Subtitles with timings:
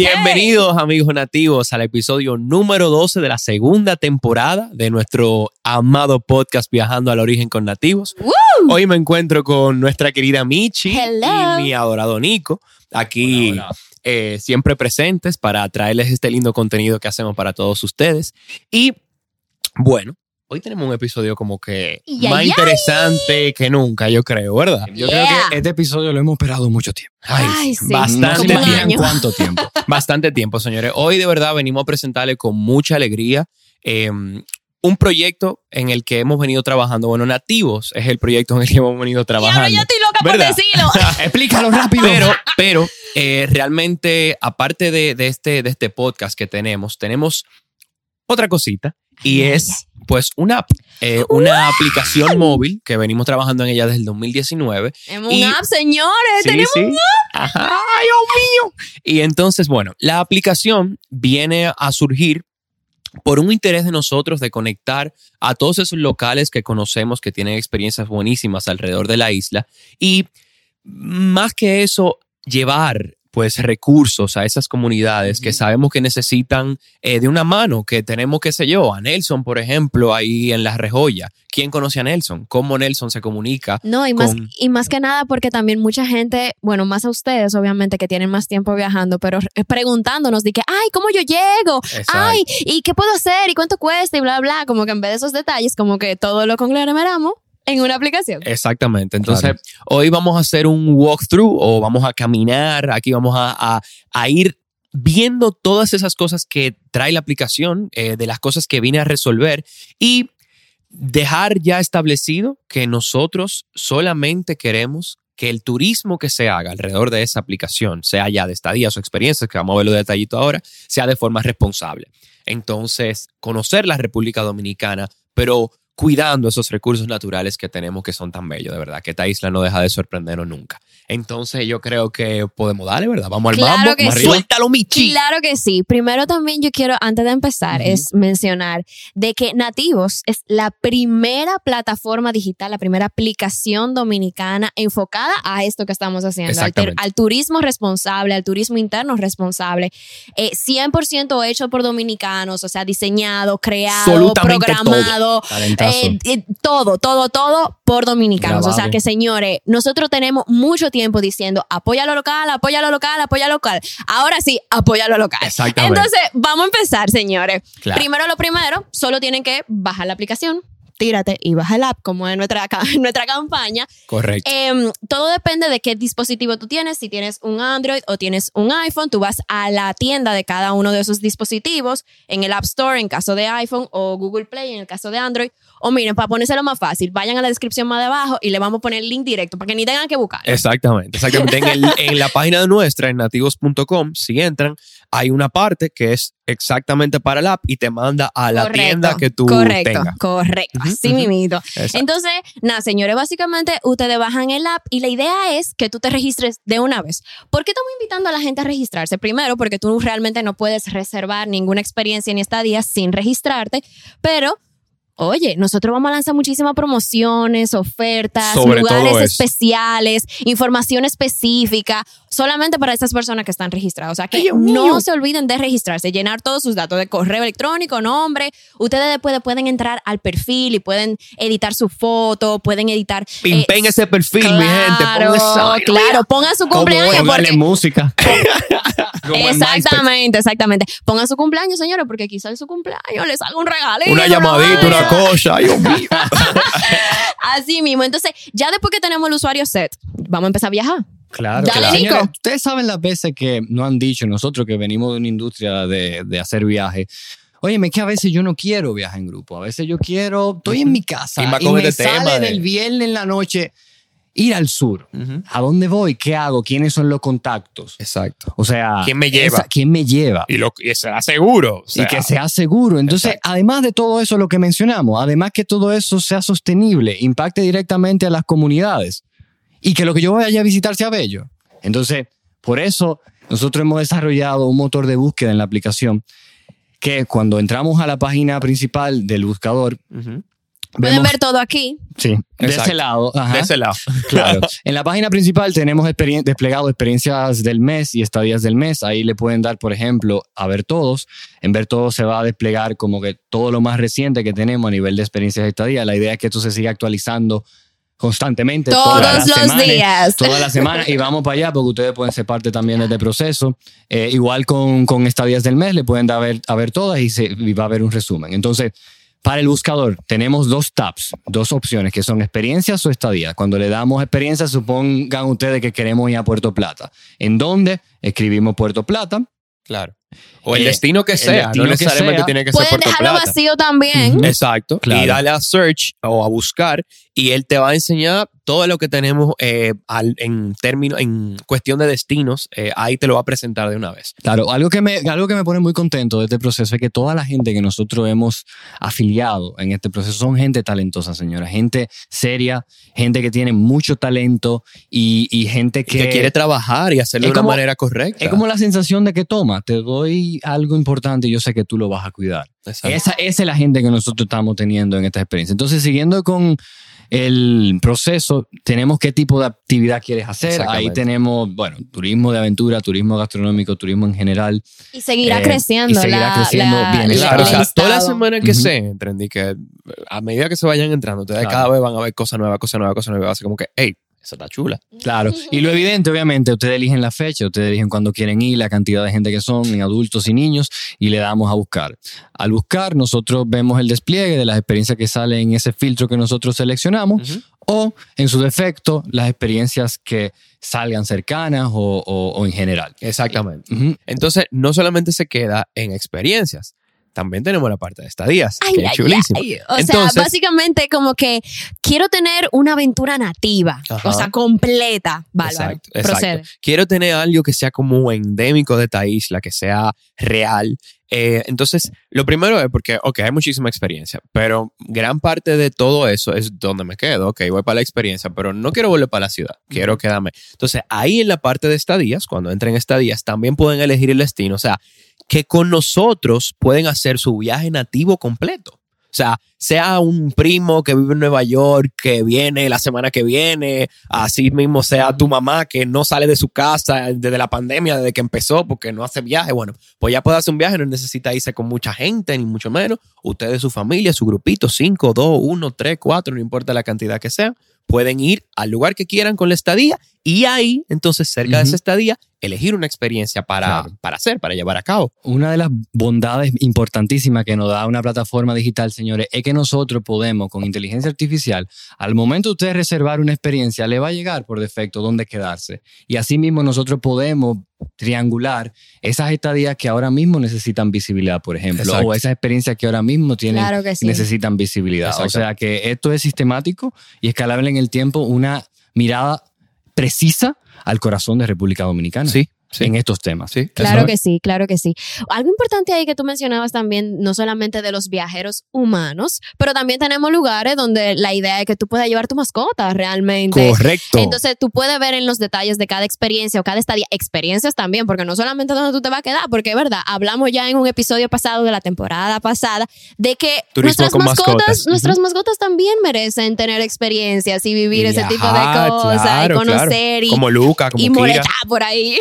[0.00, 6.70] Bienvenidos amigos nativos al episodio número 12 de la segunda temporada de nuestro amado podcast
[6.72, 8.16] Viajando al Origen con Nativos.
[8.70, 13.60] Hoy me encuentro con nuestra querida Michi y mi adorado Nico, aquí
[14.02, 18.32] eh, siempre presentes para traerles este lindo contenido que hacemos para todos ustedes.
[18.70, 18.94] Y
[19.76, 20.14] bueno,
[20.52, 24.84] hoy tenemos un episodio como que más interesante que nunca, yo creo, ¿verdad?
[24.92, 27.16] Yo creo que este episodio lo hemos esperado mucho tiempo.
[27.22, 28.96] Ay, bastante tiempo.
[28.96, 29.70] ¿Cuánto tiempo?
[29.86, 30.90] bastante tiempo, señores.
[30.96, 33.46] Hoy de verdad venimos a presentarle con mucha alegría
[33.82, 34.42] em,
[34.82, 37.06] un proyecto en el que hemos venido trabajando.
[37.06, 39.68] Bueno, Nativos es el proyecto en el que hemos venido trabajando.
[39.68, 40.90] Y ahora yo estoy loca por decirlo.
[41.22, 42.02] Explícalo rápido.
[42.02, 47.44] Pero, pero eh, realmente, aparte de, de, este, de este podcast que tenemos, tenemos
[48.26, 50.66] otra cosita y es pues una,
[51.00, 54.92] eh, una aplicación móvil que venimos trabajando en ella desde el 2019.
[55.06, 56.42] Tenemos un app, señores.
[56.42, 56.96] Tenemos un
[57.34, 57.50] app.
[57.54, 58.74] ¡Ay, Dios mío!
[59.04, 62.42] Y entonces, bueno, la aplicación viene a surgir
[63.22, 67.54] por un interés de nosotros de conectar a todos esos locales que conocemos que tienen
[67.54, 69.66] experiencias buenísimas alrededor de la isla
[69.98, 70.26] y
[70.82, 77.28] más que eso, llevar pues recursos a esas comunidades que sabemos que necesitan eh, de
[77.28, 81.28] una mano, que tenemos, qué sé yo, a Nelson, por ejemplo, ahí en La Rejoya.
[81.52, 82.46] ¿Quién conoce a Nelson?
[82.46, 83.80] ¿Cómo Nelson se comunica?
[83.82, 87.54] No, y, más, y más que nada porque también mucha gente, bueno, más a ustedes
[87.54, 91.80] obviamente que tienen más tiempo viajando, pero preguntándonos de que, ay, ¿cómo yo llego?
[92.12, 93.48] Ay, ¿y qué puedo hacer?
[93.48, 94.16] ¿Y cuánto cuesta?
[94.16, 97.34] Y bla, bla, como que en vez de esos detalles, como que todo lo conglomeramos
[97.66, 98.42] en una aplicación.
[98.44, 99.16] Exactamente.
[99.16, 102.90] Entonces, hoy vamos a hacer un walkthrough o vamos a caminar.
[102.90, 103.80] Aquí vamos a,
[104.28, 104.58] ir
[104.92, 109.04] viendo todas esas cosas que trae la aplicación, eh, de las cosas que viene a
[109.04, 109.64] resolver
[109.98, 110.30] y
[110.88, 117.22] dejar ya establecido que nosotros solamente queremos que el turismo que se haga alrededor de
[117.22, 121.06] esa aplicación, sea ya de estadías o experiencias, que vamos a verlo detallito ahora, sea
[121.06, 122.10] de forma responsable.
[122.44, 128.48] Entonces, conocer la República Dominicana, pero cuidando esos recursos naturales que tenemos que son tan
[128.48, 130.80] bellos, de verdad, que esta isla no deja de sorprendernos nunca.
[131.08, 133.28] Entonces yo creo que podemos darle, ¿verdad?
[133.28, 134.24] Vamos al claro mambo, sí.
[134.24, 135.10] suéltalo, Michi.
[135.10, 135.82] Claro que sí.
[135.82, 141.58] Primero también yo quiero, antes de empezar, es mencionar de que Nativos es la primera
[141.62, 146.62] plataforma digital, la primera aplicación dominicana enfocada a esto que estamos haciendo,
[146.96, 149.92] al, turismo responsable, al turismo interno responsable,
[150.38, 155.42] 100% eh, hecho por dominicanos, o sea, diseñado, creado, programado,
[155.90, 158.66] eh, eh, todo, todo, todo por dominicanos.
[158.66, 163.20] O sea que, señores, nosotros tenemos mucho tiempo diciendo apoya lo local, apoya lo local,
[163.20, 163.80] apoya lo local.
[164.06, 165.40] Ahora sí, apoya lo local.
[165.76, 167.62] Entonces, vamos a empezar, señores.
[167.94, 170.62] Primero lo primero, solo tienen que bajar la aplicación
[171.00, 172.68] tírate y baja el app, como en nuestra,
[173.00, 173.88] nuestra campaña.
[174.04, 174.50] Correcto.
[174.52, 176.98] Em, todo depende de qué dispositivo tú tienes.
[176.98, 180.74] Si tienes un Android o tienes un iPhone, tú vas a la tienda de cada
[180.74, 184.74] uno de esos dispositivos, en el App Store en caso de iPhone o Google Play
[184.74, 185.50] en el caso de Android.
[185.80, 188.78] O miren, para ponérselo más fácil, vayan a la descripción más debajo y le vamos
[188.78, 190.42] a poner el link directo para que ni tengan que buscar.
[190.44, 191.56] Exactamente, exactamente.
[191.56, 194.76] en, en la página de nuestra, en nativos.com, si entran,
[195.10, 199.16] hay una parte que es exactamente para el app y te manda a la tienda
[199.16, 200.16] que tú correcto, tengas.
[200.18, 201.60] Correcto, así mismo.
[201.94, 206.10] Entonces, nada, señores, básicamente ustedes bajan el app y la idea es que tú te
[206.10, 207.22] registres de una vez.
[207.50, 209.18] ¿Por qué estamos invitando a la gente a registrarse?
[209.18, 213.82] Primero, porque tú realmente no puedes reservar ninguna experiencia ni estadía sin registrarte,
[214.20, 214.58] pero
[215.22, 223.12] Oye, nosotros vamos a lanzar muchísimas promociones, ofertas, lugares especiales, información específica, solamente para esas
[223.12, 224.12] personas que están registradas.
[224.12, 228.00] O sea, que no se olviden de registrarse, llenar todos sus datos de correo electrónico,
[228.00, 228.50] nombre.
[228.78, 233.26] Ustedes después pueden entrar al perfil y pueden editar su foto, pueden editar.
[233.42, 235.84] Pimpen ese perfil, mi gente.
[235.84, 237.26] claro, pongan su cumpleaños.
[237.26, 238.14] Porque, música.
[239.34, 240.86] exactamente, exactamente.
[241.04, 244.12] Pongan su cumpleaños, señores, porque quizás su cumpleaños les haga un regalito.
[244.12, 246.08] Una llamadita, una cosa, Dios mío.
[247.56, 248.04] Así mismo.
[248.04, 249.92] Entonces, ya después que tenemos el usuario set,
[250.28, 251.04] vamos a empezar a viajar.
[251.30, 252.30] Claro, claro.
[252.32, 256.22] ustedes saben las veces que nos han dicho nosotros que venimos de una industria de,
[256.24, 257.06] de hacer viajes.
[257.60, 259.58] Óyeme, que a veces yo no quiero viajar en grupo.
[259.58, 263.14] A veces yo quiero, estoy en mi casa y, me este sale del viernes en
[263.14, 263.72] la noche
[264.34, 265.08] ir al sur.
[265.48, 266.14] ¿A dónde voy?
[266.14, 266.62] ¿Qué hago?
[266.62, 267.96] ¿Quiénes son los contactos?
[267.98, 268.52] Exacto.
[268.56, 269.64] O sea, ¿quién me lleva?
[269.68, 270.44] ¿Quién me lleva?
[270.48, 271.84] Y, lo, y sea seguro.
[271.94, 272.98] y que sea seguro.
[272.98, 277.60] Entonces, además de todo eso, lo que mencionamos, además que todo eso sea sostenible, impacte
[277.60, 279.24] directamente a las comunidades
[279.80, 281.48] y que lo que yo vaya a visitar sea bello.
[281.82, 282.26] Entonces,
[282.60, 286.24] por eso nosotros hemos desarrollado un motor de búsqueda en la aplicación
[287.00, 289.96] que cuando entramos a la página principal del buscador,
[290.92, 291.98] Pueden ver todo aquí.
[292.16, 293.32] Sí, de ese lado.
[293.52, 293.94] De ese lado.
[294.28, 294.60] Claro.
[294.84, 299.02] En la página principal tenemos desplegado experiencias del mes y estadías del mes.
[299.02, 301.26] Ahí le pueden dar, por ejemplo, a ver todos.
[301.60, 304.88] En ver todos se va a desplegar como que todo lo más reciente que tenemos
[304.88, 306.04] a nivel de experiencias de estadía.
[306.04, 307.64] La idea es que esto se siga actualizando
[308.16, 308.90] constantemente.
[308.90, 310.36] Todos los días.
[310.36, 311.04] Toda la semana.
[311.08, 313.78] Y vamos para allá porque ustedes pueden ser parte también de este proceso.
[314.08, 317.20] Eh, igual con, con estadías del mes, le pueden dar a ver, a ver todas
[317.20, 318.52] y, se, y va a haber un resumen.
[318.52, 318.92] Entonces,
[319.42, 323.54] para el buscador tenemos dos tabs, dos opciones que son experiencias o estadía.
[323.54, 327.10] Cuando le damos experiencia, supongan ustedes que queremos ir a Puerto Plata.
[327.38, 328.00] ¿En dónde?
[328.20, 329.42] Escribimos Puerto Plata.
[329.84, 330.14] Claro.
[330.62, 334.44] O el eh, destino que sea, no necesariamente tiene que ser Pueden dejarlo vacío también.
[334.44, 335.00] Exacto.
[335.04, 337.04] Y dale a search o a buscar
[337.34, 339.94] y él te va a enseñar todo lo que tenemos eh,
[340.36, 342.68] en términos, en cuestión de destinos.
[342.76, 344.34] Eh, ahí te lo va a presentar de una vez.
[344.42, 347.08] Claro, algo que, me, algo que me pone muy contento de este proceso es que
[347.08, 348.66] toda la gente que nosotros hemos
[349.00, 351.66] afiliado en este proceso son gente talentosa, señora.
[351.66, 352.86] Gente seria,
[353.16, 357.62] gente que tiene mucho talento y, gente que, que, quiere trabajar y hacerlo de una
[357.62, 358.44] manera correcta.
[358.44, 360.19] Es como la sensación de que toma, te doy
[360.62, 362.66] algo importante y yo sé que tú lo vas a cuidar.
[362.84, 365.72] Esa, esa es la gente que nosotros estamos teniendo en esta experiencia.
[365.72, 366.76] Entonces, siguiendo con
[367.30, 370.82] el proceso, tenemos qué tipo de actividad quieres hacer.
[370.88, 374.82] Ahí tenemos, bueno, turismo de aventura, turismo gastronómico, turismo en general.
[375.12, 376.12] Y seguirá eh, creciendo.
[376.12, 377.38] Y seguirá creciendo bien.
[377.38, 379.76] Claro, o sea, toda la semana que se entren y que
[380.28, 382.98] a medida que se vayan entrando, ustedes cada vez van a ver cosas nuevas, cosas
[382.98, 383.52] nuevas, cosas nuevas.
[383.52, 384.98] Así como que, hey, esa está chula.
[385.22, 385.52] Claro.
[385.70, 389.24] Y lo evidente, obviamente, ustedes eligen la fecha, ustedes eligen cuándo quieren ir, la cantidad
[389.24, 390.88] de gente que son, en adultos y niños,
[391.18, 392.18] y le damos a buscar.
[392.54, 396.38] Al buscar, nosotros vemos el despliegue de las experiencias que salen en ese filtro que
[396.38, 403.14] nosotros seleccionamos, o, en su defecto, las experiencias que salgan cercanas o, en general.
[403.20, 404.16] Exactamente.
[404.26, 406.94] Entonces, no solamente se queda en experiencias,
[407.32, 409.60] también tenemos la parte de estadías, que es chulísimo.
[409.88, 411.60] O sea, básicamente como que
[412.00, 415.46] quiero tener una aventura nativa, o sea, completa.
[415.52, 416.62] Vale, procede.
[416.80, 420.98] Quiero tener algo que sea como endémico de esta isla, que sea real.
[421.30, 426.28] Eh, entonces, lo primero es porque, ok, hay muchísima experiencia, pero gran parte de todo
[426.28, 427.48] eso es donde me quedo.
[427.48, 430.50] Ok, voy para la experiencia, pero no quiero volver para la ciudad, quiero quedarme.
[430.72, 434.74] Entonces, ahí en la parte de estadías, cuando entren estadías, también pueden elegir el destino.
[434.74, 435.00] O sea,
[435.48, 438.94] que con nosotros pueden hacer su viaje nativo completo.
[438.94, 443.42] O sea, sea un primo que vive en Nueva York, que viene la semana que
[443.42, 448.18] viene, así mismo sea tu mamá que no sale de su casa desde la pandemia,
[448.18, 449.72] desde que empezó, porque no hace viaje.
[449.72, 452.90] Bueno, pues ya puede hacer un viaje, no necesita irse con mucha gente, ni mucho
[452.90, 453.18] menos.
[453.42, 457.48] Ustedes, su familia, su grupito, 5, 2, 1, 3, 4, no importa la cantidad que
[457.48, 457.74] sea,
[458.06, 461.96] pueden ir al lugar que quieran con la estadía y ahí, entonces, cerca de esa
[461.96, 465.32] estadía, elegir una experiencia para, para hacer, para llevar a cabo.
[465.44, 470.22] Una de las bondades importantísimas que nos da una plataforma digital, señores, es que nosotros
[470.24, 471.88] podemos, con inteligencia artificial,
[472.18, 476.02] al momento de usted reservar una experiencia, le va a llegar por defecto dónde quedarse.
[476.26, 477.78] Y así mismo nosotros podemos
[478.16, 483.22] triangular esas estadías que ahora mismo necesitan visibilidad, por ejemplo, o esas experiencias que ahora
[483.22, 483.84] mismo tienen,
[484.22, 485.34] necesitan visibilidad.
[485.42, 488.84] O sea que esto es sistemático y escalable en el tiempo, una
[489.14, 489.62] mirada
[490.14, 492.50] precisa al corazón de República Dominicana.
[492.90, 493.70] Sí, en estos temas.
[493.70, 495.14] Sí, claro que sí, claro que sí.
[495.48, 500.18] Algo importante ahí que tú mencionabas también, no solamente de los viajeros humanos, pero también
[500.18, 503.88] tenemos lugares donde la idea es que tú puedas llevar tu mascota realmente.
[503.90, 504.38] Correcto.
[504.38, 508.26] Entonces tú puedes ver en los detalles de cada experiencia o cada estadía, experiencias también,
[508.26, 510.96] porque no solamente donde tú te vas a quedar, porque es verdad, hablamos ya en
[510.96, 513.06] un episodio pasado de la temporada pasada
[513.38, 519.08] de que nuestras mascotas, nuestras mascotas también merecen tener experiencias y vivir ese tipo de
[519.08, 522.36] cosas y conocer y, como Luca, como y molestar por ahí.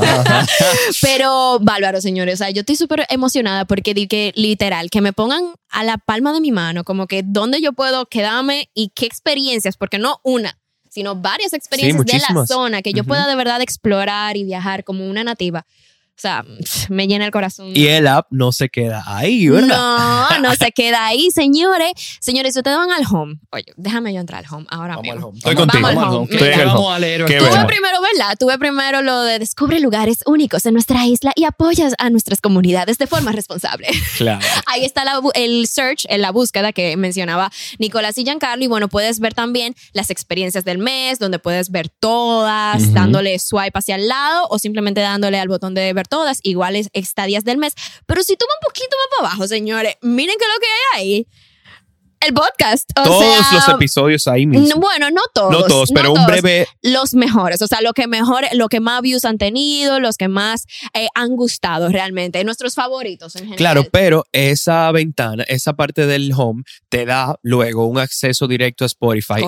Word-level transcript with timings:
Pero, 1.02 1.58
bárbaro, 1.60 2.00
señores. 2.00 2.34
O 2.34 2.38
sea, 2.38 2.50
yo 2.50 2.60
estoy 2.60 2.76
súper 2.76 3.06
emocionada 3.08 3.64
porque 3.64 3.94
di 3.94 4.06
que 4.06 4.32
literal, 4.36 4.90
que 4.90 5.00
me 5.00 5.12
pongan 5.12 5.54
a 5.70 5.84
la 5.84 5.98
palma 5.98 6.32
de 6.32 6.40
mi 6.40 6.52
mano, 6.52 6.84
como 6.84 7.06
que 7.06 7.22
dónde 7.24 7.60
yo 7.60 7.72
puedo 7.72 8.06
quedarme 8.06 8.70
y 8.74 8.90
qué 8.94 9.06
experiencias, 9.06 9.76
porque 9.76 9.98
no 9.98 10.20
una, 10.22 10.58
sino 10.88 11.16
varias 11.16 11.52
experiencias 11.52 12.06
de 12.06 12.34
la 12.34 12.46
zona 12.46 12.82
que 12.82 12.92
yo 12.92 13.04
pueda 13.04 13.26
de 13.26 13.34
verdad 13.34 13.60
explorar 13.60 14.36
y 14.36 14.44
viajar 14.44 14.84
como 14.84 15.08
una 15.08 15.24
nativa. 15.24 15.66
O 16.16 16.20
sea, 16.20 16.44
me 16.88 17.06
llena 17.06 17.24
el 17.26 17.30
corazón. 17.30 17.72
Y 17.74 17.86
el 17.88 18.06
app 18.06 18.26
no 18.30 18.52
se 18.52 18.68
queda 18.68 19.02
ahí, 19.06 19.48
¿verdad? 19.48 19.76
No, 20.30 20.38
no 20.40 20.54
se 20.54 20.70
queda 20.72 21.06
ahí, 21.06 21.30
señores. 21.30 21.92
Señores, 22.20 22.54
si 22.54 22.60
ustedes 22.60 22.76
van 22.76 22.92
al 22.92 23.04
home, 23.10 23.40
oye, 23.50 23.72
déjame 23.76 24.14
yo 24.14 24.20
entrar 24.20 24.44
al 24.44 24.54
home 24.54 24.66
ahora 24.70 24.96
vamos 24.96 25.02
mismo. 25.02 25.18
Al 25.18 25.24
home. 25.24 25.38
Estoy 25.38 25.54
contigo. 25.54 25.82
Vamos 25.82 26.04
al 26.04 26.14
home. 26.14 26.64
Vamos 26.64 26.92
a 26.92 26.98
leer. 26.98 27.24
Tuve 27.24 27.64
primero, 27.66 28.00
¿verdad? 28.00 28.36
Tuve 28.38 28.58
primero 28.58 29.02
lo 29.02 29.22
de 29.22 29.38
descubre 29.38 29.80
lugares 29.80 30.18
únicos 30.26 30.64
en 30.66 30.74
nuestra 30.74 31.06
isla 31.06 31.32
y 31.34 31.44
apoyas 31.44 31.94
a 31.98 32.10
nuestras 32.10 32.40
comunidades 32.40 32.98
de 32.98 33.06
forma 33.06 33.32
responsable. 33.32 33.88
Claro. 34.16 34.46
Ahí 34.66 34.84
está 34.84 35.02
el 35.34 35.66
search, 35.66 36.04
en 36.08 36.20
la 36.20 36.30
búsqueda 36.30 36.72
que 36.72 36.96
mencionaba 36.96 37.50
Nicolás 37.78 38.16
y 38.16 38.24
Giancarlo. 38.24 38.64
Y 38.64 38.68
bueno, 38.68 38.88
puedes 38.88 39.18
ver 39.18 39.34
también 39.34 39.74
las 39.92 40.10
experiencias 40.10 40.64
del 40.64 40.78
mes, 40.78 41.18
donde 41.18 41.38
puedes 41.38 41.70
ver 41.70 41.88
todas, 41.88 42.92
dándole 42.92 43.38
swipe 43.38 43.76
hacia 43.78 43.96
el 43.96 44.08
lado 44.08 44.46
o 44.50 44.58
simplemente 44.58 45.00
dándole 45.00 45.38
al 45.40 45.48
botón 45.48 45.74
de 45.74 45.92
ver 45.92 46.03
todas, 46.04 46.40
iguales 46.42 46.88
estadías 46.92 47.44
del 47.44 47.58
mes. 47.58 47.74
Pero 48.06 48.22
si 48.22 48.36
toma 48.36 48.52
un 48.60 48.66
poquito 48.66 48.96
más 48.96 49.18
para 49.18 49.28
abajo, 49.28 49.48
señores, 49.48 49.96
miren 50.02 50.36
que 50.38 50.46
lo 50.46 50.60
que 50.60 50.66
hay 50.66 51.00
ahí 51.00 51.28
el 52.26 52.34
podcast. 52.34 52.90
todos 52.94 53.52
los 53.52 53.68
episodios 53.68 54.26
ahí 54.26 54.46
mismo. 54.46 54.80
Bueno, 54.80 55.10
no 55.10 55.22
todos. 55.32 55.50
No 55.50 55.64
todos, 55.64 55.90
pero 55.92 56.12
un 56.12 56.26
breve. 56.26 56.66
Los 56.82 57.14
mejores, 57.14 57.60
o 57.62 57.66
sea, 57.66 57.80
lo 57.80 57.92
que 57.92 58.06
mejor, 58.06 58.44
lo 58.52 58.68
que 58.68 58.80
más 58.80 59.02
views 59.02 59.24
han 59.24 59.38
tenido, 59.38 60.00
los 60.00 60.16
que 60.16 60.28
más 60.28 60.66
eh, 60.94 61.08
han 61.14 61.36
gustado 61.36 61.88
realmente, 61.88 62.42
nuestros 62.44 62.74
favoritos 62.74 63.34
en 63.36 63.42
general. 63.42 63.58
Claro, 63.58 63.84
pero 63.90 64.24
esa 64.32 64.90
ventana, 64.92 65.44
esa 65.48 65.74
parte 65.74 66.06
del 66.06 66.32
home, 66.36 66.62
te 66.88 67.04
da 67.04 67.36
luego 67.42 67.86
un 67.86 67.98
acceso 67.98 68.46
directo 68.46 68.84
a 68.84 68.86
Spotify 68.86 69.42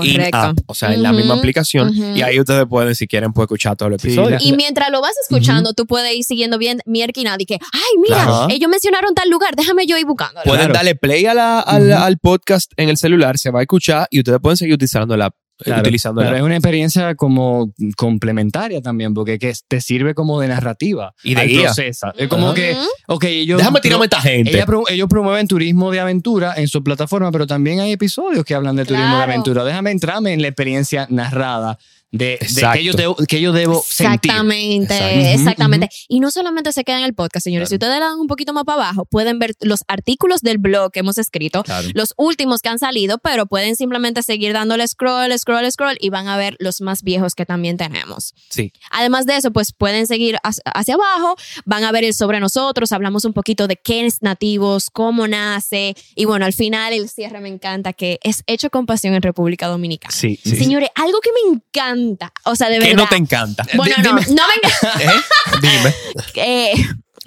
o 0.66 0.74
sea, 0.74 0.92
en 0.92 1.02
la 1.02 1.12
misma 1.12 1.34
aplicación, 1.34 1.94
y 1.94 2.22
ahí 2.22 2.38
ustedes 2.38 2.66
pueden, 2.68 2.94
si 2.94 3.06
quieren, 3.06 3.32
pueden 3.32 3.46
escuchar 3.46 3.76
todo 3.76 3.88
el 3.88 3.94
episodio. 3.94 4.38
y 4.40 4.52
mientras 4.52 4.90
lo 4.90 5.00
vas 5.00 5.14
escuchando, 5.22 5.72
tú 5.72 5.86
puedes 5.86 6.14
ir 6.14 6.24
siguiendo 6.24 6.58
bien 6.58 6.80
mi 6.84 7.06
y 7.06 7.46
que, 7.46 7.54
ay, 7.72 8.00
mira, 8.02 8.46
ellos 8.50 8.68
mencionaron 8.68 9.14
tal 9.14 9.28
lugar, 9.30 9.54
déjame 9.56 9.86
yo 9.86 9.96
ir 9.96 10.06
buscando. 10.06 10.40
Pueden 10.44 10.72
darle 10.72 10.94
play 10.94 11.26
a 11.26 11.34
la, 11.34 11.60
al 11.60 12.18
podcast 12.18 12.65
en 12.76 12.88
el 12.88 12.96
celular, 12.96 13.38
se 13.38 13.50
va 13.50 13.60
a 13.60 13.62
escuchar 13.62 14.06
y 14.10 14.20
ustedes 14.20 14.38
pueden 14.40 14.56
seguir 14.56 14.74
utilizando 14.74 15.16
la 15.16 15.30
utilizando 15.64 16.20
pero 16.20 16.36
es 16.36 16.42
una 16.42 16.56
experiencia 16.56 17.14
como 17.14 17.72
complementaria 17.96 18.82
también 18.82 19.14
porque 19.14 19.38
que 19.38 19.54
te 19.66 19.80
sirve 19.80 20.14
como 20.14 20.38
de 20.38 20.48
narrativa 20.48 21.14
y 21.22 21.34
de 21.34 21.46
guía. 21.46 21.72
es 21.78 22.28
como 22.28 22.52
que 22.52 22.76
ok 23.06 23.24
ellos 23.24 23.58
déjame 23.58 23.80
tirarme 23.80 24.04
esta 24.04 24.20
gente. 24.20 24.64
ellos, 24.90 25.08
promueven 25.08 25.48
turismo 25.48 25.90
de 25.90 26.00
aventura 26.00 26.54
en 26.56 26.68
su 26.68 26.84
plataforma 26.84 27.32
pero 27.32 27.46
también 27.46 27.80
hay 27.80 27.92
episodios 27.92 28.44
que 28.44 28.54
hablan 28.54 28.76
de 28.76 28.84
turismo 28.84 29.16
de 29.16 29.22
aventura. 29.22 29.64
Déjame 29.64 29.92
entrarme 29.92 30.34
en 30.34 30.42
la 30.42 30.48
experiencia 30.48 31.06
narrada 31.08 31.78
de, 32.12 32.38
que, 32.72 32.84
yo 32.84 32.92
debo, 32.92 33.16
que 33.16 33.40
yo 33.40 33.52
debo 33.52 33.84
exactamente, 33.86 35.32
Exactamente. 35.32 35.88
Y 36.08 36.20
no 36.20 36.30
solamente 36.30 36.72
se 36.72 36.84
queda 36.84 36.98
en 36.98 37.04
el 37.04 37.14
podcast, 37.14 37.44
señores. 37.44 37.68
Si 37.68 37.74
ustedes 37.74 37.94
le 37.94 38.00
dan 38.00 38.18
un 38.18 38.28
poquito 38.28 38.52
más 38.52 38.64
para 38.64 38.82
abajo, 38.82 39.06
pueden 39.06 39.38
ver 39.38 39.54
los 39.60 39.80
artículos 39.88 40.40
del 40.40 40.58
blog 40.58 40.92
que 40.92 41.00
hemos 41.00 41.18
escrito, 41.18 41.64
los 41.94 42.14
últimos 42.16 42.60
que 42.60 42.68
han 42.68 42.78
salido, 42.78 43.18
pero 43.18 43.46
pueden 43.46 43.76
simplemente 43.76 44.22
seguir 44.22 44.52
dándole 44.52 44.86
scroll, 44.86 45.36
scroll, 45.38 45.70
scroll 45.70 45.96
y 46.00 46.10
van 46.10 46.28
a 46.28 46.36
ver 46.36 46.56
los 46.60 46.80
más 46.80 47.02
viejos 47.02 47.34
que 47.34 47.44
también 47.44 47.76
tenemos. 47.76 48.34
Sí. 48.50 48.72
Además 48.90 49.26
de 49.26 49.36
eso, 49.36 49.50
pues 49.50 49.72
pueden 49.72 50.06
seguir 50.06 50.38
hacia 50.42 50.94
abajo, 50.94 51.36
van 51.64 51.84
a 51.84 51.92
ver 51.92 52.04
el 52.04 52.14
sobre 52.14 52.40
nosotros, 52.40 52.92
hablamos 52.92 53.24
un 53.24 53.32
poquito 53.32 53.66
de 53.66 53.76
qué 53.76 54.06
es 54.06 54.22
nativos, 54.22 54.90
cómo 54.90 55.26
nace 55.26 55.94
y 56.14 56.24
bueno, 56.24 56.44
al 56.44 56.52
final 56.52 56.92
el 56.92 57.08
cierre 57.08 57.40
me 57.40 57.48
encanta 57.48 57.92
que 57.92 58.18
es 58.22 58.42
hecho 58.46 58.70
con 58.70 58.86
pasión 58.86 59.14
en 59.14 59.22
República 59.22 59.66
Dominicana. 59.66 60.14
Sí. 60.14 60.36
Señores, 60.36 60.88
algo 60.94 61.18
que 61.20 61.30
me 61.32 61.56
encanta 61.56 61.95
o 62.44 62.56
sea, 62.56 62.68
de 62.68 62.78
verdad. 62.78 62.90
¿Qué 62.90 62.96
no 62.96 63.08
te 63.08 63.16
encanta? 63.16 63.66
Bueno, 63.74 63.94
no, 63.98 64.10
no 64.12 64.14
me 64.14 64.22
encanta. 64.22 65.00
¿Eh? 65.02 65.20
Dime. 65.60 65.94
Eh, 66.36 66.74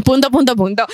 punto, 0.03 0.29
punto, 0.29 0.55
punto. 0.55 0.87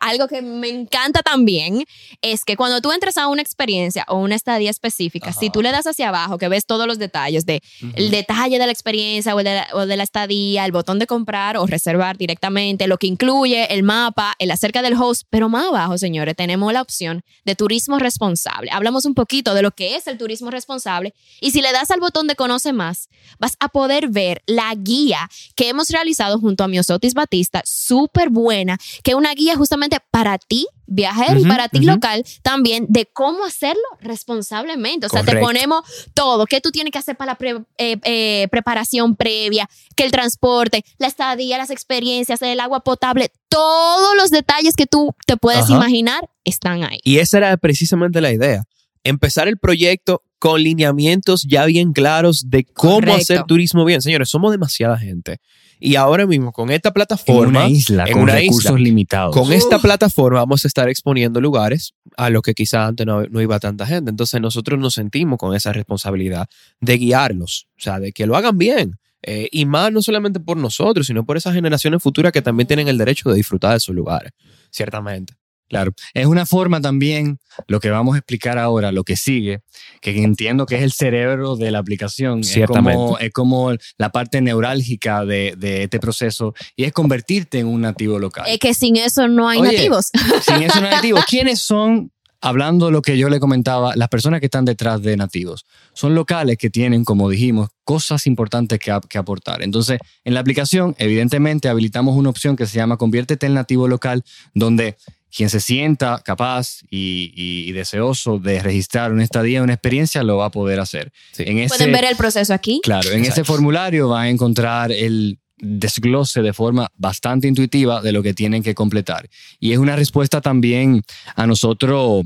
Algo 0.00 0.28
que 0.28 0.42
me 0.42 0.68
encanta 0.68 1.22
también 1.22 1.84
es 2.22 2.44
que 2.44 2.56
cuando 2.56 2.80
tú 2.80 2.90
entras 2.90 3.18
a 3.18 3.28
una 3.28 3.42
experiencia 3.42 4.04
o 4.08 4.16
una 4.16 4.34
estadía 4.34 4.70
específica, 4.70 5.32
si 5.32 5.50
tú 5.50 5.62
le 5.62 5.70
das 5.72 5.86
hacia 5.86 6.08
abajo, 6.08 6.38
que 6.38 6.48
ves 6.48 6.66
todos 6.66 6.86
los 6.86 6.98
detalles 6.98 7.44
de 7.46 7.62
el 7.94 8.10
detalle 8.10 8.58
de 8.58 8.66
la 8.66 8.72
experiencia 8.72 9.34
o 9.34 9.38
de 9.38 9.44
la, 9.44 9.68
o 9.74 9.86
de 9.86 9.96
la, 9.96 10.02
estadía, 10.02 10.64
el 10.64 10.72
botón 10.72 10.98
de 10.98 11.06
comprar 11.06 11.56
o 11.56 11.66
reservar 11.66 12.16
directamente, 12.16 12.86
lo 12.86 12.98
que 12.98 13.06
incluye 13.06 13.72
el 13.74 13.82
mapa, 13.82 14.34
el 14.38 14.50
acerca 14.50 14.82
del 14.82 14.94
host, 14.94 15.24
pero 15.30 15.48
más 15.48 15.66
abajo, 15.66 15.98
señores, 15.98 16.34
tenemos 16.34 16.72
la 16.72 16.82
opción 16.82 17.22
de 17.44 17.54
turismo 17.54 17.98
responsable. 17.98 18.70
Hablamos 18.72 19.04
un 19.04 19.14
poquito 19.14 19.54
de 19.54 19.62
lo 19.62 19.70
que 19.70 19.96
es 19.96 20.06
el 20.06 20.18
turismo 20.18 20.50
responsable 20.50 21.14
y 21.40 21.50
si 21.50 21.60
le 21.60 21.72
das 21.72 21.90
al 21.90 22.00
botón 22.00 22.26
de 22.26 22.36
conoce 22.36 22.72
más, 22.72 23.08
vas 23.38 23.56
a 23.60 23.68
poder 23.68 24.08
ver 24.08 24.42
la 24.46 24.74
guía 24.74 25.28
que 25.56 25.68
hemos 25.68 25.90
realizado 25.90 26.38
junto 26.38 26.64
a 26.64 26.68
Miosotis 26.68 27.14
Batista, 27.14 27.62
súper 27.64 28.30
buena, 28.30 28.78
que 29.02 29.12
es 29.12 29.16
una 29.16 29.34
guía 29.34 29.56
justamente 29.56 29.89
para 29.98 30.38
ti, 30.38 30.66
viajero, 30.86 31.40
y 31.40 31.44
para 31.44 31.68
ti 31.68 31.80
local 31.80 32.24
también, 32.42 32.86
de 32.88 33.06
cómo 33.06 33.44
hacerlo 33.44 33.82
responsablemente. 34.00 35.06
O 35.06 35.08
sea, 35.08 35.24
te 35.24 35.36
ponemos 35.36 35.82
todo, 36.14 36.46
qué 36.46 36.60
tú 36.60 36.70
tienes 36.70 36.92
que 36.92 36.98
hacer 36.98 37.16
para 37.16 37.36
la 37.40 37.64
eh, 37.78 37.96
eh, 38.04 38.48
preparación 38.50 39.16
previa, 39.16 39.68
que 39.96 40.04
el 40.04 40.12
transporte, 40.12 40.84
la 40.98 41.06
estadía, 41.06 41.58
las 41.58 41.70
experiencias, 41.70 42.42
el 42.42 42.60
agua 42.60 42.80
potable, 42.80 43.32
todos 43.48 44.14
los 44.16 44.30
detalles 44.30 44.76
que 44.76 44.86
tú 44.86 45.14
te 45.26 45.36
puedes 45.36 45.68
imaginar 45.70 46.28
están 46.44 46.84
ahí. 46.84 46.98
Y 47.02 47.18
esa 47.18 47.38
era 47.38 47.56
precisamente 47.56 48.20
la 48.20 48.32
idea. 48.32 48.64
Empezar 49.02 49.48
el 49.48 49.58
proyecto 49.58 50.22
con 50.38 50.62
lineamientos 50.62 51.46
ya 51.48 51.66
bien 51.66 51.92
claros 51.92 52.48
de 52.48 52.64
cómo 52.64 53.12
hacer 53.14 53.44
turismo 53.44 53.84
bien. 53.84 54.00
Señores, 54.00 54.30
somos 54.30 54.50
demasiada 54.50 54.98
gente. 54.98 55.38
Y 55.80 55.96
ahora 55.96 56.26
mismo 56.26 56.52
con 56.52 56.70
esta 56.70 56.92
plataforma, 56.92 57.60
en 57.60 57.66
una 57.66 57.68
isla, 57.68 58.06
con 58.12 58.28
recursos 58.28 58.78
limitados. 58.78 59.34
Con 59.34 59.52
esta 59.52 59.78
plataforma 59.78 60.40
vamos 60.40 60.64
a 60.64 60.68
estar 60.68 60.88
exponiendo 60.90 61.40
lugares 61.40 61.94
a 62.18 62.28
los 62.28 62.42
que 62.42 62.52
quizás 62.52 62.88
antes 62.88 63.06
no, 63.06 63.40
iba 63.40 63.58
tanta 63.58 63.86
gente. 63.86 64.10
Entonces 64.10 64.40
nosotros 64.40 64.78
nos 64.78 64.94
sentimos 64.94 65.38
con 65.38 65.56
esa 65.56 65.72
responsabilidad 65.72 66.48
de 66.80 66.98
guiarlos, 66.98 67.66
o 67.78 67.80
sea, 67.80 67.98
de 67.98 68.12
que 68.12 68.26
lo 68.26 68.36
hagan 68.36 68.58
bien. 68.58 68.98
Eh, 69.22 69.48
y 69.52 69.64
más 69.64 69.92
no 69.92 70.02
solamente 70.02 70.38
por 70.38 70.56
nosotros, 70.56 71.06
sino 71.06 71.24
por 71.24 71.36
esas 71.36 71.54
generaciones 71.54 72.02
futuras 72.02 72.32
que 72.32 72.42
también 72.42 72.66
tienen 72.66 72.88
el 72.88 72.98
derecho 72.98 73.30
de 73.30 73.36
disfrutar 73.36 73.72
de 73.72 73.76
esos 73.78 73.94
lugares, 73.94 74.32
ciertamente. 74.70 75.34
Claro, 75.70 75.92
es 76.14 76.26
una 76.26 76.46
forma 76.46 76.80
también, 76.80 77.38
lo 77.68 77.78
que 77.78 77.90
vamos 77.90 78.16
a 78.16 78.18
explicar 78.18 78.58
ahora, 78.58 78.90
lo 78.90 79.04
que 79.04 79.14
sigue, 79.14 79.60
que 80.00 80.20
entiendo 80.20 80.66
que 80.66 80.74
es 80.74 80.82
el 80.82 80.90
cerebro 80.90 81.54
de 81.54 81.70
la 81.70 81.78
aplicación, 81.78 82.40
es 82.40 82.66
como, 82.66 83.16
es 83.18 83.32
como 83.32 83.70
la 83.96 84.10
parte 84.10 84.40
neurálgica 84.40 85.24
de, 85.24 85.54
este 85.84 86.00
proceso 86.00 86.54
y 86.74 86.82
es 86.82 86.92
convertirte 86.92 87.60
en 87.60 87.68
un 87.68 87.82
nativo 87.82 88.18
local. 88.18 88.46
Es 88.48 88.58
que 88.58 88.74
sin 88.74 88.96
eso 88.96 89.28
no 89.28 89.48
hay 89.48 89.62
nativos. 89.62 90.10
Sin 90.42 90.60
eso 90.64 90.80
no 90.80 90.88
hay 90.88 90.94
nativos. 90.94 91.24
¿Quiénes 91.26 91.62
son 91.62 92.10
hablando 92.40 92.86
de 92.86 92.92
lo 92.92 93.02
que 93.02 93.16
yo 93.16 93.28
le 93.28 93.38
comentaba, 93.38 93.94
las 93.94 94.08
personas 94.08 94.40
que 94.40 94.46
están 94.46 94.64
detrás 94.64 95.02
de 95.02 95.16
nativos 95.16 95.66
son 95.92 96.14
locales 96.14 96.56
que 96.56 96.70
tienen, 96.70 97.04
como 97.04 97.28
dijimos, 97.28 97.68
cosas 97.84 98.26
importantes 98.26 98.78
que, 98.78 98.98
que, 99.08 99.18
aportar. 99.18 99.62
Entonces, 99.62 99.98
en 100.24 100.34
la 100.34 100.40
aplicación, 100.40 100.96
evidentemente, 100.98 101.68
habilitamos 101.68 102.16
una 102.16 102.30
opción 102.30 102.56
que 102.56 102.66
se 102.66 102.76
llama 102.76 102.96
Conviértete 102.96 103.46
en 103.46 103.54
nativo 103.54 103.88
local, 103.88 104.24
donde 104.54 104.96
quien 105.34 105.48
se 105.48 105.60
sienta 105.60 106.20
capaz 106.24 106.80
y, 106.90 107.72
deseoso 107.72 108.38
de 108.38 108.60
registrar 108.60 109.12
una 109.12 109.24
estadía, 109.24 109.62
una 109.62 109.74
experiencia, 109.74 110.22
lo 110.22 110.38
va 110.38 110.46
a 110.46 110.50
poder 110.50 110.80
hacer. 110.80 111.12
Pueden 111.36 111.92
ver 111.92 112.04
el 112.04 112.16
proceso 112.16 112.52
aquí. 112.52 112.80
Claro, 112.82 113.10
en 113.10 113.24
ese 113.24 113.44
formulario 113.44 114.08
va 114.08 114.22
a 114.22 114.28
encontrar 114.28 114.92
el 114.92 115.38
desglose 115.58 116.42
de 116.42 116.52
forma 116.52 116.88
bastante 116.96 117.46
intuitiva 117.46 118.00
de 118.00 118.12
lo 118.12 118.22
que 118.22 118.34
tienen 118.34 118.62
que 118.62 118.74
completar. 118.74 119.28
Y 119.58 119.72
es 119.72 119.78
una 119.78 119.94
respuesta 119.94 120.40
también 120.40 121.02
a 121.36 121.46
nosotros 121.46 122.24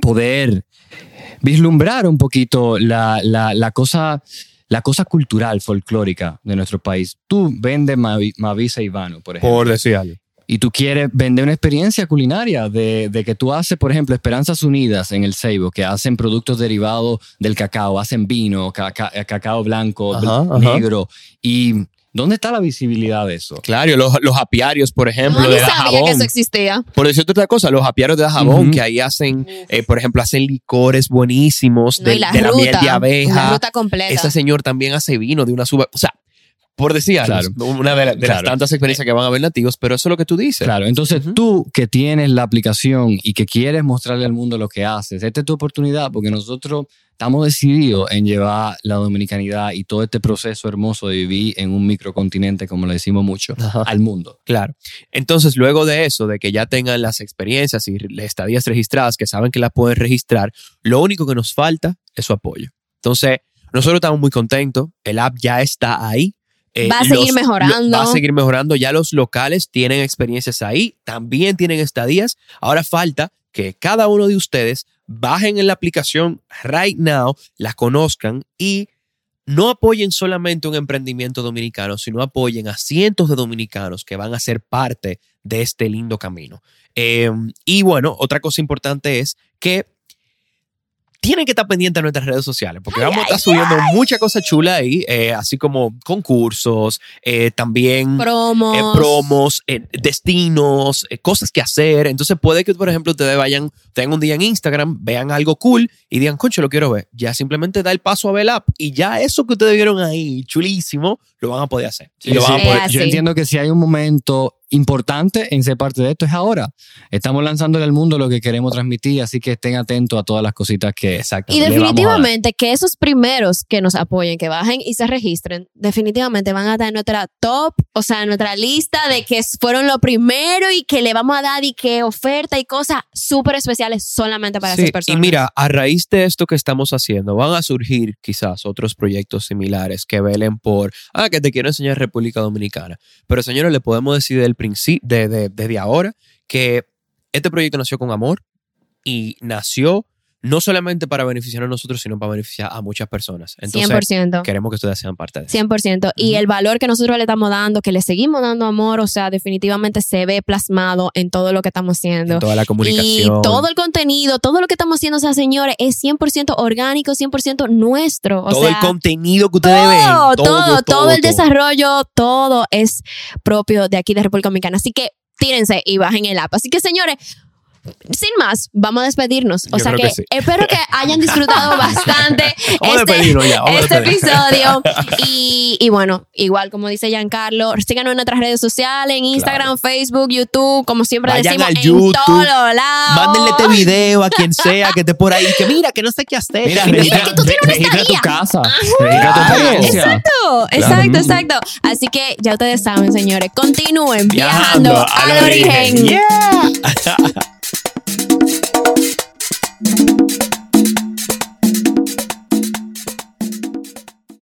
poder 0.00 0.64
vislumbrar 1.40 2.06
un 2.06 2.18
poquito 2.18 2.78
la, 2.78 3.20
la, 3.22 3.70
cosa 3.72 4.22
la 4.68 4.80
cosa 4.80 5.04
cultural, 5.04 5.60
folclórica 5.60 6.40
de 6.42 6.56
nuestro 6.56 6.78
país. 6.78 7.18
Tú 7.26 7.52
vendes 7.58 7.96
Mavisa 7.98 8.80
Ivano, 8.80 9.20
por 9.20 9.36
ejemplo. 9.36 9.56
Por 9.56 9.68
decir 9.68 9.96
algo 9.96 10.21
y 10.52 10.58
tú 10.58 10.70
quieres 10.70 11.08
vender 11.14 11.44
una 11.44 11.54
experiencia 11.54 12.06
culinaria 12.06 12.68
de, 12.68 13.22
que 13.24 13.34
tú 13.34 13.54
haces, 13.54 13.78
por 13.78 13.90
ejemplo, 13.90 14.14
Esperanzas 14.14 14.62
Unidas 14.62 15.10
en 15.10 15.24
el 15.24 15.32
Seibo, 15.32 15.70
que 15.70 15.82
hacen 15.82 16.18
productos 16.18 16.58
derivados 16.58 17.20
del 17.38 17.54
cacao, 17.54 17.98
hacen 17.98 18.26
vino, 18.26 18.70
cacao 18.70 19.64
blanco, 19.64 20.20
negro, 20.60 21.08
y 21.40 21.86
¿Dónde 22.14 22.34
está 22.34 22.52
la 22.52 22.60
visibilidad 22.60 23.26
de 23.26 23.36
eso? 23.36 23.56
Claro, 23.62 23.96
los, 23.96 24.18
los 24.20 24.36
apiarios, 24.36 24.92
por 24.92 25.08
ejemplo, 25.08 25.40
no, 25.40 25.48
de 25.48 25.60
sabía 25.60 26.02
que 26.04 26.10
eso 26.10 26.22
existía. 26.22 26.84
Por 26.94 27.06
decirte 27.06 27.32
otra 27.32 27.46
cosa, 27.46 27.70
los 27.70 27.86
apiarios 27.86 28.18
de 28.18 28.28
jabón, 28.28 28.70
que 28.70 28.82
ahí 28.82 29.00
hacen, 29.00 29.46
eh, 29.48 29.82
por 29.82 29.96
ejemplo, 29.96 30.20
hacen 30.20 30.44
licores 30.44 31.08
buenísimos 31.08 32.04
de, 32.04 32.18
la, 32.18 32.30
miel 32.30 32.76
de 32.78 32.90
abeja. 32.90 33.34
La 33.34 33.50
ruta 33.52 33.70
completa. 33.70 34.12
Ese 34.12 34.30
señor 34.30 34.62
también 34.62 34.92
hace 34.92 35.16
vino 35.16 35.46
de 35.46 35.54
una 35.54 35.64
suba. 35.64 35.88
O 35.90 35.96
sea, 35.96 36.12
por 36.74 36.94
decir 36.94 37.20
una 37.56 37.94
de, 37.94 38.16
las 38.16 38.42
tantas 38.42 38.72
experiencias 38.72 39.04
que 39.04 39.12
van 39.12 39.24
a 39.24 39.30
ver 39.30 39.40
nativos, 39.40 39.76
pero 39.76 39.94
eso 39.94 40.08
es 40.08 40.10
lo 40.10 40.16
que 40.16 40.24
tú 40.24 40.36
dices. 40.36 40.64
Claro, 40.64 40.86
entonces 40.86 41.22
tú 41.34 41.70
que 41.72 41.86
tienes 41.86 42.30
la 42.30 42.42
aplicación 42.42 43.18
y 43.22 43.34
que 43.34 43.46
quieres 43.46 43.84
mostrarle 43.84 44.24
al 44.24 44.32
mundo 44.32 44.58
lo 44.58 44.68
que 44.68 44.84
haces, 44.84 45.22
esta 45.22 45.40
es 45.40 45.46
tu 45.46 45.52
oportunidad 45.52 46.10
porque 46.10 46.30
nosotros 46.30 46.86
estamos 47.22 47.44
decididos 47.44 48.10
en 48.10 48.24
llevar 48.24 48.76
la 48.82 48.96
dominicanidad 48.96 49.72
y 49.72 49.84
todo 49.84 50.02
este 50.02 50.18
proceso 50.18 50.66
hermoso 50.66 51.06
de 51.06 51.16
vivir 51.16 51.54
en 51.56 51.70
un 51.70 51.86
microcontinente, 51.86 52.66
como 52.66 52.86
le 52.86 52.94
decimos 52.94 53.22
mucho, 53.22 53.54
al 53.86 54.00
mundo. 54.00 54.40
Claro. 54.44 54.74
Entonces, 55.12 55.56
luego 55.56 55.84
de 55.84 56.06
eso, 56.06 56.26
de 56.26 56.40
que 56.40 56.50
ya 56.50 56.66
tengan 56.66 57.00
las 57.00 57.20
experiencias 57.20 57.86
y 57.86 57.96
las 57.98 58.26
estadías 58.26 58.66
registradas, 58.66 59.16
que 59.16 59.28
saben 59.28 59.52
que 59.52 59.60
las 59.60 59.70
pueden 59.72 59.98
registrar, 59.98 60.52
lo 60.82 61.00
único 61.00 61.24
que 61.24 61.36
nos 61.36 61.54
falta 61.54 61.94
es 62.16 62.24
su 62.24 62.32
apoyo. 62.32 62.70
Entonces, 62.96 63.38
nosotros 63.72 63.98
estamos 63.98 64.18
muy 64.18 64.30
contentos, 64.30 64.88
el 65.04 65.20
app 65.20 65.36
ya 65.40 65.62
está 65.62 66.08
ahí, 66.08 66.34
eh, 66.74 66.88
va 66.88 67.00
a 67.00 67.04
seguir 67.04 67.32
mejorando. 67.34 67.96
va 67.96 68.04
a 68.04 68.06
seguir 68.06 68.32
mejorando. 68.32 68.76
Ya 68.76 68.92
los 68.92 69.12
locales 69.12 69.68
tienen 69.68 70.00
experiencias 70.00 70.62
ahí, 70.62 70.96
también 71.04 71.56
tienen 71.56 71.80
estadías. 71.80 72.38
Ahora 72.60 72.84
falta 72.84 73.32
que 73.52 73.74
cada 73.74 74.08
uno 74.08 74.28
de 74.28 74.36
ustedes 74.36 74.86
bajen 75.06 75.58
en 75.58 75.66
la 75.66 75.74
aplicación 75.74 76.40
right 76.64 76.98
now, 76.98 77.36
la 77.58 77.74
conozcan 77.74 78.44
y 78.56 78.88
no 79.44 79.68
apoyen 79.68 80.12
solamente 80.12 80.68
un 80.68 80.74
emprendimiento 80.74 81.42
dominicano, 81.42 81.98
sino 81.98 82.22
apoyen 82.22 82.68
a 82.68 82.76
cientos 82.76 83.28
de 83.28 83.36
dominicanos 83.36 84.04
que 84.04 84.16
van 84.16 84.32
a 84.34 84.40
ser 84.40 84.60
parte 84.60 85.20
de 85.42 85.62
este 85.62 85.88
lindo 85.88 86.18
camino. 86.18 86.62
Em, 86.94 87.52
y 87.64 87.82
bueno, 87.82 88.16
otra 88.18 88.40
cosa 88.40 88.60
importante 88.60 89.18
es 89.18 89.36
que 89.58 89.86
tienen 91.22 91.46
que 91.46 91.52
estar 91.52 91.68
pendientes 91.68 92.00
de 92.00 92.02
nuestras 92.02 92.26
redes 92.26 92.44
sociales, 92.44 92.82
porque 92.84 93.00
vamos 93.00 93.18
a 93.18 93.22
estar 93.22 93.38
subiendo 93.38 93.76
mucha 93.92 94.18
cosa 94.18 94.42
chula 94.42 94.74
ahí, 94.74 95.04
eh, 95.06 95.32
así 95.32 95.56
como 95.56 95.94
concursos, 96.04 97.00
eh, 97.22 97.52
también 97.52 98.18
promos, 98.18 98.76
eh, 98.76 98.82
promos 98.92 99.62
destinos, 99.92 101.06
cosas 101.22 101.52
que 101.52 101.60
hacer. 101.60 102.08
Entonces 102.08 102.36
puede 102.42 102.64
que, 102.64 102.74
por 102.74 102.88
ejemplo, 102.88 103.12
ustedes 103.12 103.36
vayan, 103.36 103.70
tengan 103.92 104.14
un 104.14 104.20
día 104.20 104.34
en 104.34 104.42
Instagram, 104.42 104.98
vean 105.00 105.30
algo 105.30 105.54
cool 105.54 105.88
y 106.10 106.18
digan, 106.18 106.36
concho, 106.36 106.60
lo 106.60 106.68
quiero 106.68 106.90
ver. 106.90 107.08
Ya 107.12 107.32
simplemente 107.34 107.84
da 107.84 107.92
el 107.92 108.00
paso 108.00 108.28
a 108.28 108.32
Bell 108.32 108.50
Up 108.56 108.64
y 108.76 108.90
ya 108.90 109.20
eso 109.20 109.46
que 109.46 109.52
ustedes 109.52 109.76
vieron 109.76 110.00
ahí, 110.00 110.42
chulísimo, 110.42 111.20
lo 111.38 111.50
van 111.50 111.62
a 111.62 111.66
poder 111.68 111.86
hacer. 111.86 112.10
Yo 112.18 113.00
entiendo 113.00 113.32
que 113.36 113.46
si 113.46 113.58
hay 113.58 113.70
un 113.70 113.78
momento 113.78 114.56
importante 114.72 115.54
en 115.54 115.62
ser 115.62 115.76
parte 115.76 116.02
de 116.02 116.10
esto 116.10 116.24
es 116.24 116.32
ahora. 116.32 116.74
Estamos 117.10 117.44
lanzándole 117.44 117.84
al 117.84 117.92
mundo 117.92 118.18
lo 118.18 118.28
que 118.28 118.40
queremos 118.40 118.72
transmitir, 118.72 119.22
así 119.22 119.38
que 119.38 119.52
estén 119.52 119.76
atentos 119.76 120.18
a 120.18 120.22
todas 120.22 120.42
las 120.42 120.54
cositas 120.54 120.92
que 120.94 121.16
exacto. 121.16 121.54
Y 121.54 121.60
definitivamente 121.60 122.54
que 122.54 122.72
esos 122.72 122.96
primeros 122.96 123.64
que 123.64 123.80
nos 123.82 123.94
apoyen, 123.94 124.38
que 124.38 124.48
bajen 124.48 124.80
y 124.80 124.94
se 124.94 125.06
registren, 125.06 125.68
definitivamente 125.74 126.52
van 126.52 126.66
a 126.66 126.72
estar 126.72 126.88
en 126.88 126.94
nuestra 126.94 127.28
top, 127.38 127.74
o 127.92 128.02
sea, 128.02 128.22
en 128.22 128.28
nuestra 128.28 128.56
lista 128.56 129.08
de 129.08 129.24
que 129.24 129.42
fueron 129.60 129.86
lo 129.86 129.98
primero 129.98 130.70
y 130.72 130.84
que 130.84 131.02
le 131.02 131.12
vamos 131.12 131.36
a 131.36 131.42
dar 131.42 131.64
y 131.64 131.74
que 131.74 132.02
oferta 132.02 132.58
y 132.58 132.64
cosas 132.64 133.02
súper 133.12 133.56
especiales 133.56 134.04
solamente 134.04 134.58
para 134.58 134.74
esas 134.74 134.90
personas. 134.90 135.18
Y 135.18 135.20
mira, 135.20 135.52
a 135.54 135.68
raíz 135.68 136.08
de 136.10 136.24
esto 136.24 136.46
que 136.46 136.54
estamos 136.54 136.90
haciendo, 136.92 137.34
van 137.34 137.54
a 137.54 137.62
surgir 137.62 138.16
quizás 138.22 138.64
otros 138.64 138.94
proyectos 138.94 139.44
similares 139.46 140.06
que 140.06 140.20
velen 140.20 140.58
por, 140.58 140.92
ah, 141.12 141.28
que 141.28 141.40
te 141.40 141.50
quiero 141.50 141.68
enseñar 141.68 141.98
República 141.98 142.40
Dominicana. 142.40 142.98
Pero 143.26 143.42
señores, 143.42 143.70
le 143.70 143.80
podemos 143.80 144.14
decir 144.14 144.40
del 144.40 144.54
de, 145.02 145.48
desde 145.48 145.78
ahora 145.78 146.12
que 146.46 146.84
este 147.32 147.50
proyecto 147.50 147.78
nació 147.78 147.98
con 147.98 148.10
amor 148.10 148.42
y 149.04 149.36
nació 149.40 150.06
no 150.42 150.60
solamente 150.60 151.06
para 151.06 151.24
beneficiar 151.24 151.62
a 151.62 151.68
nosotros, 151.68 152.00
sino 152.00 152.18
para 152.18 152.32
beneficiar 152.32 152.68
a 152.72 152.82
muchas 152.82 153.08
personas. 153.08 153.54
Entonces, 153.58 154.10
100%. 154.10 154.42
queremos 154.42 154.70
que 154.70 154.74
ustedes 154.74 154.98
sean 154.98 155.16
parte 155.16 155.40
de 155.40 155.46
eso. 155.46 155.56
100%. 155.56 156.10
Y 156.16 156.34
el 156.34 156.48
valor 156.48 156.80
que 156.80 156.88
nosotros 156.88 157.16
le 157.16 157.22
estamos 157.22 157.48
dando, 157.48 157.80
que 157.80 157.92
le 157.92 158.02
seguimos 158.02 158.42
dando 158.42 158.66
amor, 158.66 158.98
o 158.98 159.06
sea, 159.06 159.30
definitivamente 159.30 160.02
se 160.02 160.26
ve 160.26 160.42
plasmado 160.42 161.12
en 161.14 161.30
todo 161.30 161.52
lo 161.52 161.62
que 161.62 161.68
estamos 161.68 161.98
haciendo. 161.98 162.34
En 162.34 162.40
toda 162.40 162.56
la 162.56 162.64
comunicación. 162.64 163.38
Y 163.38 163.42
todo 163.42 163.68
el 163.68 163.76
contenido, 163.76 164.40
todo 164.40 164.60
lo 164.60 164.66
que 164.66 164.74
estamos 164.74 164.96
haciendo, 164.96 165.18
o 165.18 165.20
sea, 165.20 165.32
señores, 165.32 165.76
es 165.78 166.02
100% 166.02 166.54
orgánico, 166.58 167.12
100% 167.12 167.70
nuestro. 167.70 168.44
todo 168.50 168.66
el 168.66 168.78
contenido 168.80 169.48
que 169.48 169.58
ustedes 169.58 169.88
ven. 169.88 170.06
Todo, 170.08 170.34
todo, 170.34 170.82
todo, 170.82 171.10
el 171.12 171.20
desarrollo, 171.20 172.02
todo 172.14 172.64
es 172.72 173.02
propio 173.44 173.88
de 173.88 173.96
aquí 173.96 174.12
de 174.12 174.24
República 174.24 174.48
Dominicana. 174.48 174.76
Así 174.76 174.92
que 174.92 175.10
tírense 175.38 175.82
y 175.84 175.98
bajen 175.98 176.24
el 176.26 176.38
app. 176.38 176.52
Así 176.54 176.68
que, 176.68 176.80
señores, 176.80 177.16
sin 178.10 178.28
más, 178.38 178.70
vamos 178.72 179.02
a 179.02 179.06
despedirnos. 179.06 179.66
O 179.72 179.78
sea 179.78 179.92
que, 179.94 180.10
espero 180.30 180.66
que 180.68 180.76
hayan 180.90 181.20
disfrutado 181.20 181.76
bastante 181.76 182.54
este, 182.80 183.40
este 183.80 183.96
episodio. 183.96 184.82
Y, 185.24 185.88
bueno, 185.90 186.26
igual 186.32 186.70
como 186.70 186.88
dice 186.88 187.08
Giancarlo, 187.08 187.72
síganos 187.86 188.12
en 188.12 188.16
nuestras 188.16 188.38
redes 188.38 188.60
sociales, 188.60 189.16
en 189.16 189.24
Instagram, 189.24 189.78
Facebook, 189.78 190.28
YouTube, 190.30 190.84
como 190.84 191.04
siempre 191.04 191.32
decimos, 191.32 191.68
en 191.70 192.12
todos 192.12 192.44
lados. 192.74 193.16
Mándenle 193.16 193.50
este 193.50 193.68
video 193.68 194.22
a 194.22 194.30
quien 194.30 194.52
sea 194.52 194.90
que 194.92 195.00
esté 195.00 195.14
por 195.14 195.32
ahí, 195.32 195.46
que 195.58 195.66
mira, 195.66 195.90
que 195.92 196.02
no 196.02 196.12
sé 196.12 196.24
qué 196.24 196.36
hacer. 196.36 196.66
Mira, 196.66 196.84
que 196.84 197.32
tú 197.34 197.44
tienes 197.44 197.78
una 197.88 198.04
tu 198.04 198.14
casa. 198.14 198.62
exacto, 199.80 200.68
exacto, 200.70 201.18
exacto. 201.18 201.54
Así 201.82 202.06
que 202.08 202.36
ya 202.40 202.52
ustedes 202.52 202.82
saben, 202.82 203.12
señores, 203.12 203.50
continúen 203.54 204.28
viajando, 204.28 204.96
al, 204.96 205.44
origen. 205.44 205.98
origen. 205.98 206.06
Yeah. 206.06 206.72
Thank 209.94 210.42
you. 210.42 210.51